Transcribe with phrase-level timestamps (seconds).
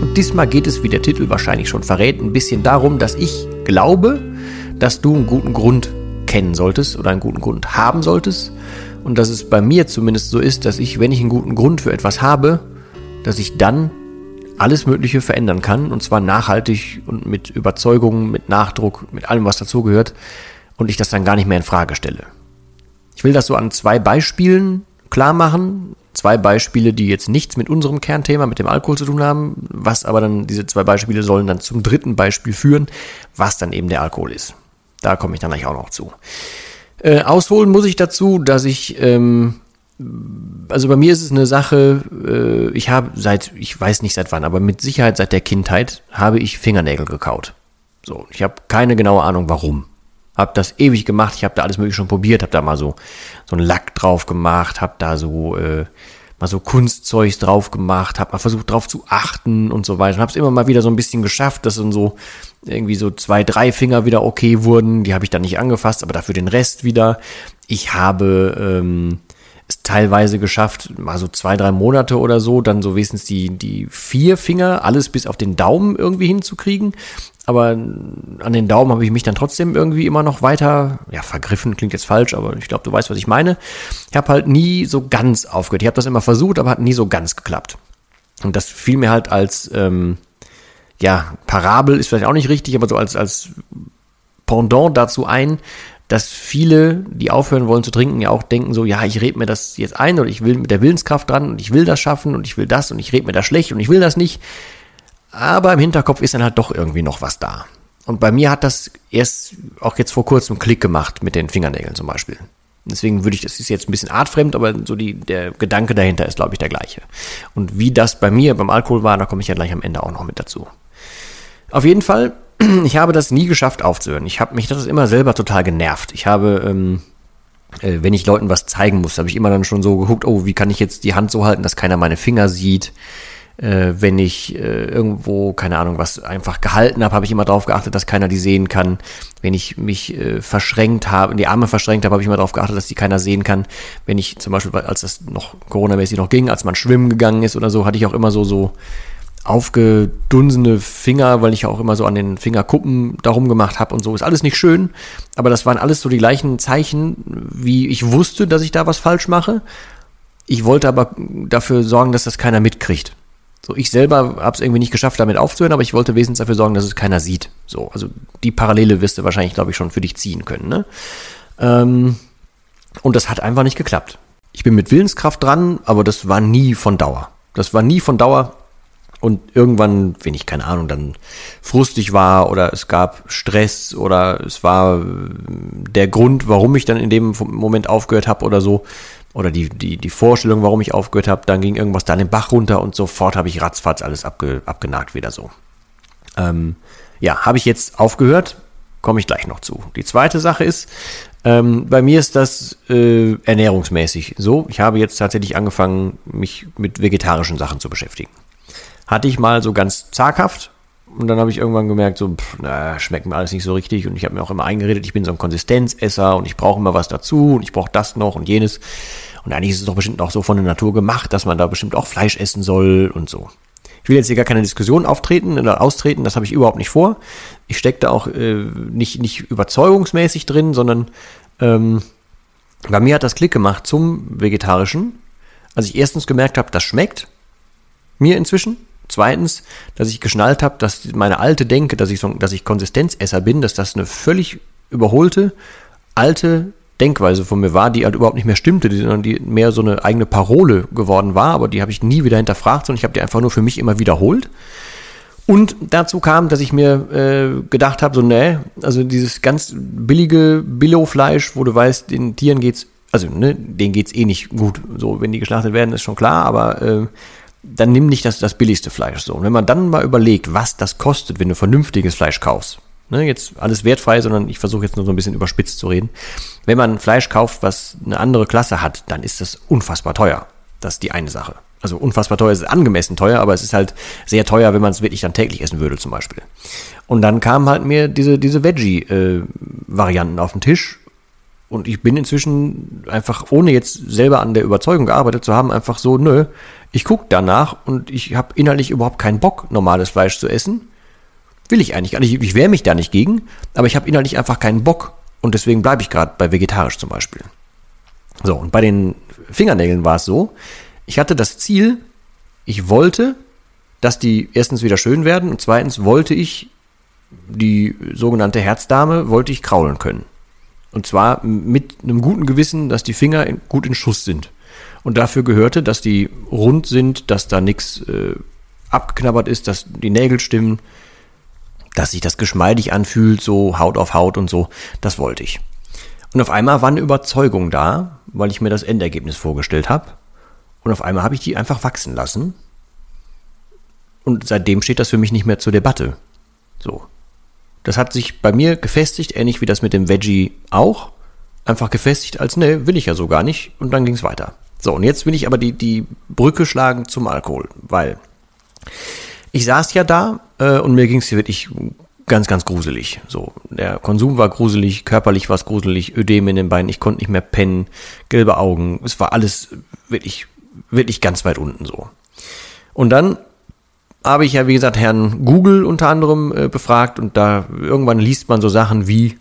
[0.00, 3.46] und diesmal geht es, wie der Titel wahrscheinlich schon verrät, ein bisschen darum, dass ich
[3.64, 4.20] glaube,
[4.78, 5.90] dass du einen guten Grund
[6.26, 8.52] kennen solltest oder einen guten Grund haben solltest.
[9.04, 11.80] Und dass es bei mir zumindest so ist, dass ich, wenn ich einen guten Grund
[11.80, 12.60] für etwas habe,
[13.24, 13.90] dass ich dann
[14.58, 15.92] alles Mögliche verändern kann.
[15.92, 20.14] Und zwar nachhaltig und mit Überzeugung, mit Nachdruck, mit allem, was dazugehört.
[20.76, 22.24] Und ich das dann gar nicht mehr in Frage stelle.
[23.16, 27.68] Ich will das so an zwei Beispielen klar machen zwei Beispiele, die jetzt nichts mit
[27.68, 31.46] unserem Kernthema, mit dem Alkohol zu tun haben, was aber dann, diese zwei Beispiele sollen
[31.46, 32.86] dann zum dritten Beispiel führen,
[33.36, 34.54] was dann eben der Alkohol ist.
[35.00, 36.12] Da komme ich dann gleich auch noch zu.
[36.98, 39.60] Äh, ausholen muss ich dazu, dass ich, ähm,
[40.68, 44.32] also bei mir ist es eine Sache, äh, ich habe seit, ich weiß nicht seit
[44.32, 47.54] wann, aber mit Sicherheit seit der Kindheit habe ich Fingernägel gekaut.
[48.04, 49.86] So, ich habe keine genaue Ahnung warum.
[50.40, 52.96] Hab das ewig gemacht, ich habe da alles mögliche schon probiert, habe da mal so
[53.46, 55.84] so einen Lack drauf gemacht, habe da so äh,
[56.40, 60.16] mal so Kunstzeugs drauf gemacht, habe mal versucht drauf zu achten und so weiter.
[60.16, 62.16] Und habe es immer mal wieder so ein bisschen geschafft, dass dann so
[62.64, 65.04] irgendwie so zwei, drei Finger wieder okay wurden.
[65.04, 67.20] Die habe ich dann nicht angefasst, aber dafür den Rest wieder.
[67.66, 69.18] Ich habe ähm,
[69.82, 74.36] teilweise geschafft, mal so zwei, drei Monate oder so, dann so wenigstens die, die vier
[74.36, 76.94] Finger, alles bis auf den Daumen irgendwie hinzukriegen.
[77.46, 81.76] Aber an den Daumen habe ich mich dann trotzdem irgendwie immer noch weiter, ja, vergriffen
[81.76, 83.56] klingt jetzt falsch, aber ich glaube, du weißt, was ich meine.
[84.10, 85.82] Ich habe halt nie so ganz aufgehört.
[85.82, 87.76] Ich habe das immer versucht, aber hat nie so ganz geklappt.
[88.42, 90.18] Und das fiel mir halt als, ähm,
[91.00, 93.50] ja, Parabel ist vielleicht auch nicht richtig, aber so als, als
[94.46, 95.58] Pendant dazu ein,
[96.10, 99.46] dass viele, die aufhören wollen zu trinken, ja auch denken so, ja, ich red mir
[99.46, 102.34] das jetzt ein oder ich will mit der Willenskraft dran und ich will das schaffen
[102.34, 104.42] und ich will das und ich red mir das schlecht und ich will das nicht.
[105.30, 107.64] Aber im Hinterkopf ist dann halt doch irgendwie noch was da.
[108.06, 111.94] Und bei mir hat das erst auch jetzt vor kurzem Klick gemacht mit den Fingernägeln
[111.94, 112.38] zum Beispiel.
[112.84, 116.26] Deswegen würde ich, das ist jetzt ein bisschen artfremd, aber so die, der Gedanke dahinter
[116.26, 117.02] ist, glaube ich, der gleiche.
[117.54, 120.02] Und wie das bei mir beim Alkohol war, da komme ich ja gleich am Ende
[120.02, 120.66] auch noch mit dazu.
[121.70, 122.32] Auf jeden Fall
[122.84, 124.26] ich habe das nie geschafft aufzuhören.
[124.26, 126.12] Ich habe mich das immer selber total genervt.
[126.12, 127.02] Ich habe, ähm,
[127.80, 130.44] äh, wenn ich Leuten was zeigen muss, habe ich immer dann schon so geguckt, oh,
[130.44, 132.92] wie kann ich jetzt die Hand so halten, dass keiner meine Finger sieht.
[133.56, 137.66] Äh, wenn ich äh, irgendwo, keine Ahnung, was einfach gehalten habe, habe ich immer darauf
[137.66, 138.98] geachtet, dass keiner die sehen kann.
[139.42, 142.76] Wenn ich mich äh, verschränkt habe, die Arme verschränkt habe, habe ich immer darauf geachtet,
[142.76, 143.66] dass die keiner sehen kann.
[144.06, 147.54] Wenn ich zum Beispiel, als das noch coronamäßig noch ging, als man schwimmen gegangen ist
[147.54, 148.72] oder so, hatte ich auch immer so, so
[149.44, 154.14] aufgedunsene Finger, weil ich auch immer so an den Fingerkuppen darum gemacht habe und so.
[154.14, 154.90] Ist alles nicht schön,
[155.34, 158.98] aber das waren alles so die gleichen Zeichen, wie ich wusste, dass ich da was
[158.98, 159.62] falsch mache.
[160.46, 163.14] Ich wollte aber dafür sorgen, dass das keiner mitkriegt.
[163.66, 166.54] So, ich selber habe es irgendwie nicht geschafft, damit aufzuhören, aber ich wollte wesentlich dafür
[166.54, 167.50] sorgen, dass es keiner sieht.
[167.66, 168.08] So, also
[168.42, 170.68] die Parallele wirst du wahrscheinlich, glaube ich, schon für dich ziehen können.
[170.68, 170.84] Ne?
[171.58, 172.16] Ähm,
[173.02, 174.18] und das hat einfach nicht geklappt.
[174.52, 177.30] Ich bin mit Willenskraft dran, aber das war nie von Dauer.
[177.54, 178.56] Das war nie von Dauer.
[179.20, 181.14] Und irgendwann, wenn ich keine Ahnung, dann
[181.60, 185.04] frustig war oder es gab Stress oder es war äh,
[185.92, 188.84] der Grund, warum ich dann in dem Moment aufgehört habe oder so,
[189.32, 192.50] oder die, die, die Vorstellung, warum ich aufgehört habe, dann ging irgendwas da den Bach
[192.50, 195.50] runter und sofort habe ich ratzfatz alles abge, abgenagt wieder so.
[196.36, 196.76] Ähm,
[197.20, 198.56] ja, habe ich jetzt aufgehört,
[199.02, 199.84] komme ich gleich noch zu.
[199.94, 200.88] Die zweite Sache ist,
[201.44, 204.66] ähm, bei mir ist das äh, ernährungsmäßig so.
[204.68, 208.30] Ich habe jetzt tatsächlich angefangen, mich mit vegetarischen Sachen zu beschäftigen.
[209.10, 210.70] Hatte ich mal so ganz zaghaft
[211.18, 214.06] und dann habe ich irgendwann gemerkt, so, pff, na, schmeckt mir alles nicht so richtig.
[214.06, 216.78] Und ich habe mir auch immer eingeredet, ich bin so ein Konsistenzesser und ich brauche
[216.78, 218.78] immer was dazu und ich brauche das noch und jenes.
[219.44, 221.66] Und eigentlich ist es doch bestimmt auch so von der Natur gemacht, dass man da
[221.66, 223.50] bestimmt auch Fleisch essen soll und so.
[224.04, 226.88] Ich will jetzt hier gar keine Diskussion auftreten oder austreten, das habe ich überhaupt nicht
[226.88, 227.16] vor.
[227.66, 231.10] Ich stecke da auch äh, nicht, nicht überzeugungsmäßig drin, sondern
[231.58, 232.00] ähm,
[232.88, 235.18] bei mir hat das Klick gemacht zum Vegetarischen.
[235.74, 237.26] Als ich erstens gemerkt habe, das schmeckt
[238.18, 238.76] mir inzwischen
[239.10, 239.62] zweitens,
[239.94, 243.60] dass ich geschnallt habe, dass meine alte Denke, dass ich, so, dass ich Konsistenzesser bin,
[243.60, 244.60] dass das eine völlig
[244.90, 245.52] überholte,
[246.14, 249.80] alte Denkweise von mir war, die halt überhaupt nicht mehr stimmte, sondern die mehr so
[249.80, 253.14] eine eigene Parole geworden war, aber die habe ich nie wieder hinterfragt, sondern ich habe
[253.14, 254.50] die einfach nur für mich immer wiederholt.
[255.46, 260.62] Und dazu kam, dass ich mir äh, gedacht habe, so, nee, also dieses ganz billige
[260.64, 264.80] Billo-Fleisch, wo du weißt, den Tieren geht's, also ne, denen geht's eh nicht gut.
[264.96, 267.06] So, wenn die geschlachtet werden, ist schon klar, aber äh,
[267.62, 269.22] dann nimm nicht das, das billigste Fleisch.
[269.22, 272.78] So, und wenn man dann mal überlegt, was das kostet, wenn du vernünftiges Fleisch kaufst,
[273.10, 276.10] ne, jetzt alles wertfrei, sondern ich versuche jetzt nur so ein bisschen überspitzt zu reden.
[276.64, 280.46] Wenn man Fleisch kauft, was eine andere Klasse hat, dann ist das unfassbar teuer.
[280.80, 281.54] Das ist die eine Sache.
[281.82, 283.94] Also unfassbar teuer, es ist angemessen teuer, aber es ist halt
[284.26, 286.42] sehr teuer, wenn man es wirklich dann täglich essen würde zum Beispiel.
[287.06, 291.00] Und dann kamen halt mir diese, diese Veggie-Varianten äh, auf den Tisch
[291.70, 295.98] und ich bin inzwischen einfach, ohne jetzt selber an der Überzeugung gearbeitet zu haben, einfach
[295.98, 296.46] so, nö,
[296.92, 300.88] ich gucke danach und ich habe innerlich überhaupt keinen Bock, normales Fleisch zu essen.
[301.68, 302.42] Will ich eigentlich gar nicht.
[302.42, 303.42] Ich wehre mich da nicht gegen,
[303.74, 305.12] aber ich habe innerlich einfach keinen Bock.
[305.40, 307.42] Und deswegen bleibe ich gerade bei vegetarisch zum Beispiel.
[308.42, 309.14] So, und bei den
[309.50, 310.52] Fingernägeln war es so,
[311.06, 311.98] ich hatte das Ziel,
[312.64, 313.36] ich wollte,
[314.00, 316.70] dass die erstens wieder schön werden und zweitens wollte ich
[317.48, 320.24] die sogenannte Herzdame, wollte ich kraulen können.
[320.92, 324.50] Und zwar mit einem guten Gewissen, dass die Finger gut in Schuss sind.
[325.02, 328.34] Und dafür gehörte, dass die rund sind, dass da nichts äh,
[328.90, 330.80] abgeknabbert ist, dass die Nägel stimmen,
[331.94, 334.68] dass sich das geschmeidig anfühlt, so Haut auf Haut und so.
[335.00, 335.60] Das wollte ich.
[336.32, 340.06] Und auf einmal war eine Überzeugung da, weil ich mir das Endergebnis vorgestellt habe.
[340.82, 342.54] Und auf einmal habe ich die einfach wachsen lassen.
[344.24, 346.16] Und seitdem steht das für mich nicht mehr zur Debatte.
[346.78, 347.06] So.
[347.82, 351.12] Das hat sich bei mir gefestigt, ähnlich wie das mit dem Veggie auch.
[351.64, 353.72] Einfach gefestigt als, ne, will ich ja so gar nicht.
[353.78, 354.54] Und dann ging es weiter.
[354.80, 358.18] So, und jetzt will ich aber die, die Brücke schlagen zum Alkohol, weil
[359.52, 361.68] ich saß ja da äh, und mir ging es wirklich
[362.26, 363.20] ganz, ganz gruselig.
[363.28, 367.18] So, der Konsum war gruselig, körperlich war es gruselig, Ödem in den Beinen, ich konnte
[367.18, 367.88] nicht mehr pennen,
[368.28, 369.68] gelbe Augen, es war alles
[370.08, 370.46] wirklich,
[370.90, 372.08] wirklich ganz weit unten so.
[372.94, 373.36] Und dann
[374.24, 378.48] habe ich ja, wie gesagt, Herrn Google unter anderem äh, befragt und da irgendwann liest
[378.48, 379.38] man so Sachen wie,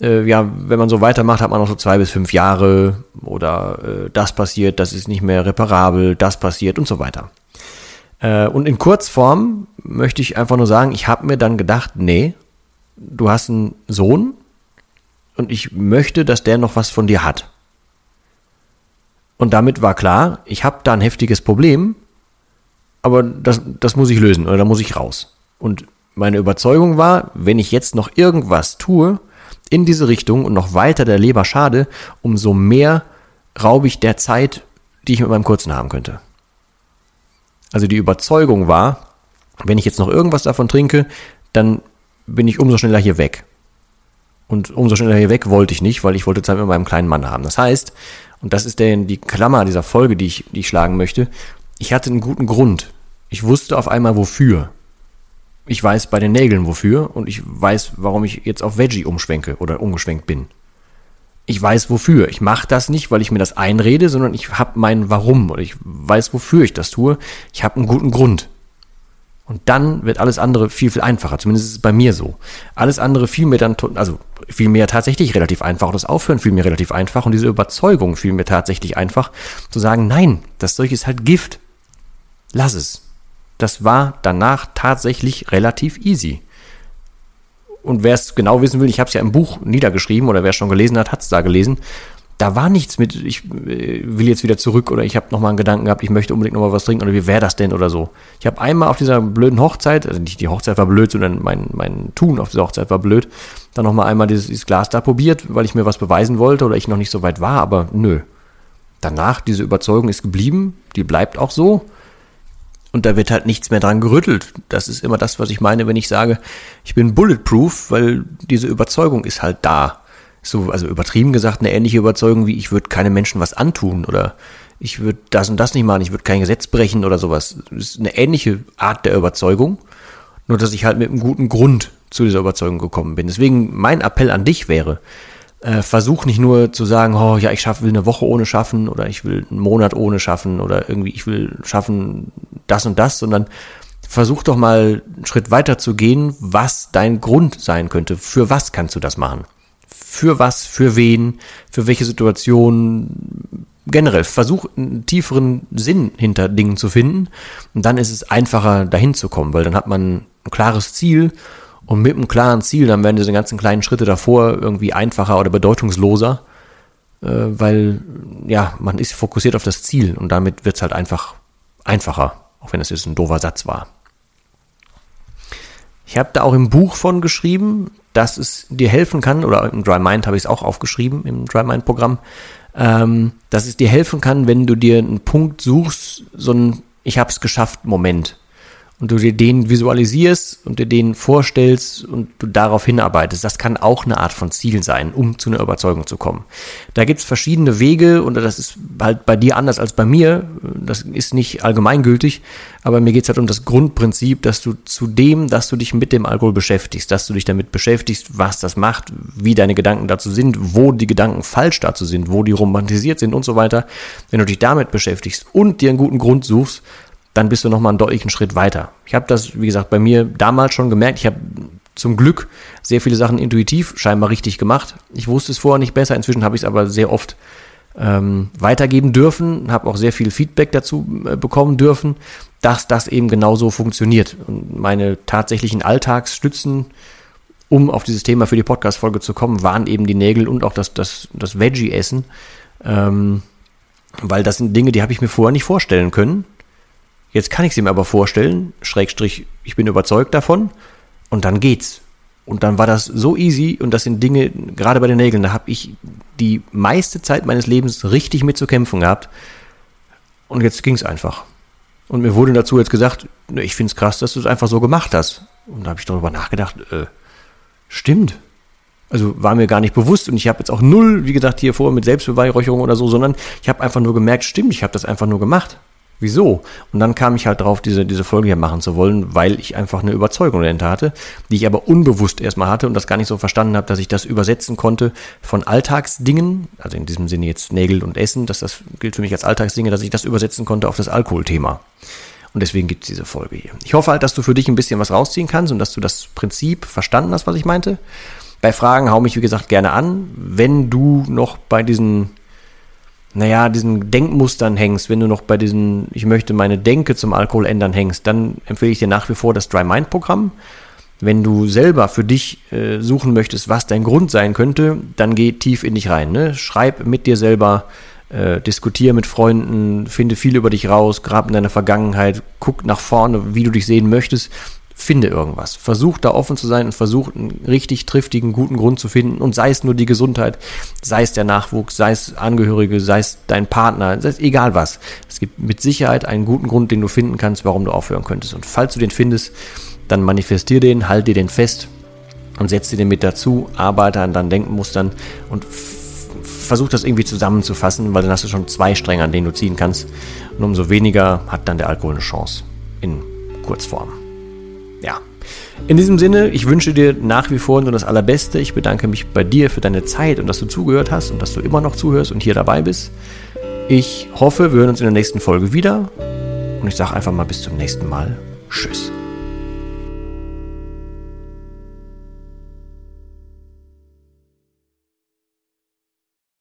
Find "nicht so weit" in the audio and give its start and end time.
106.96-107.40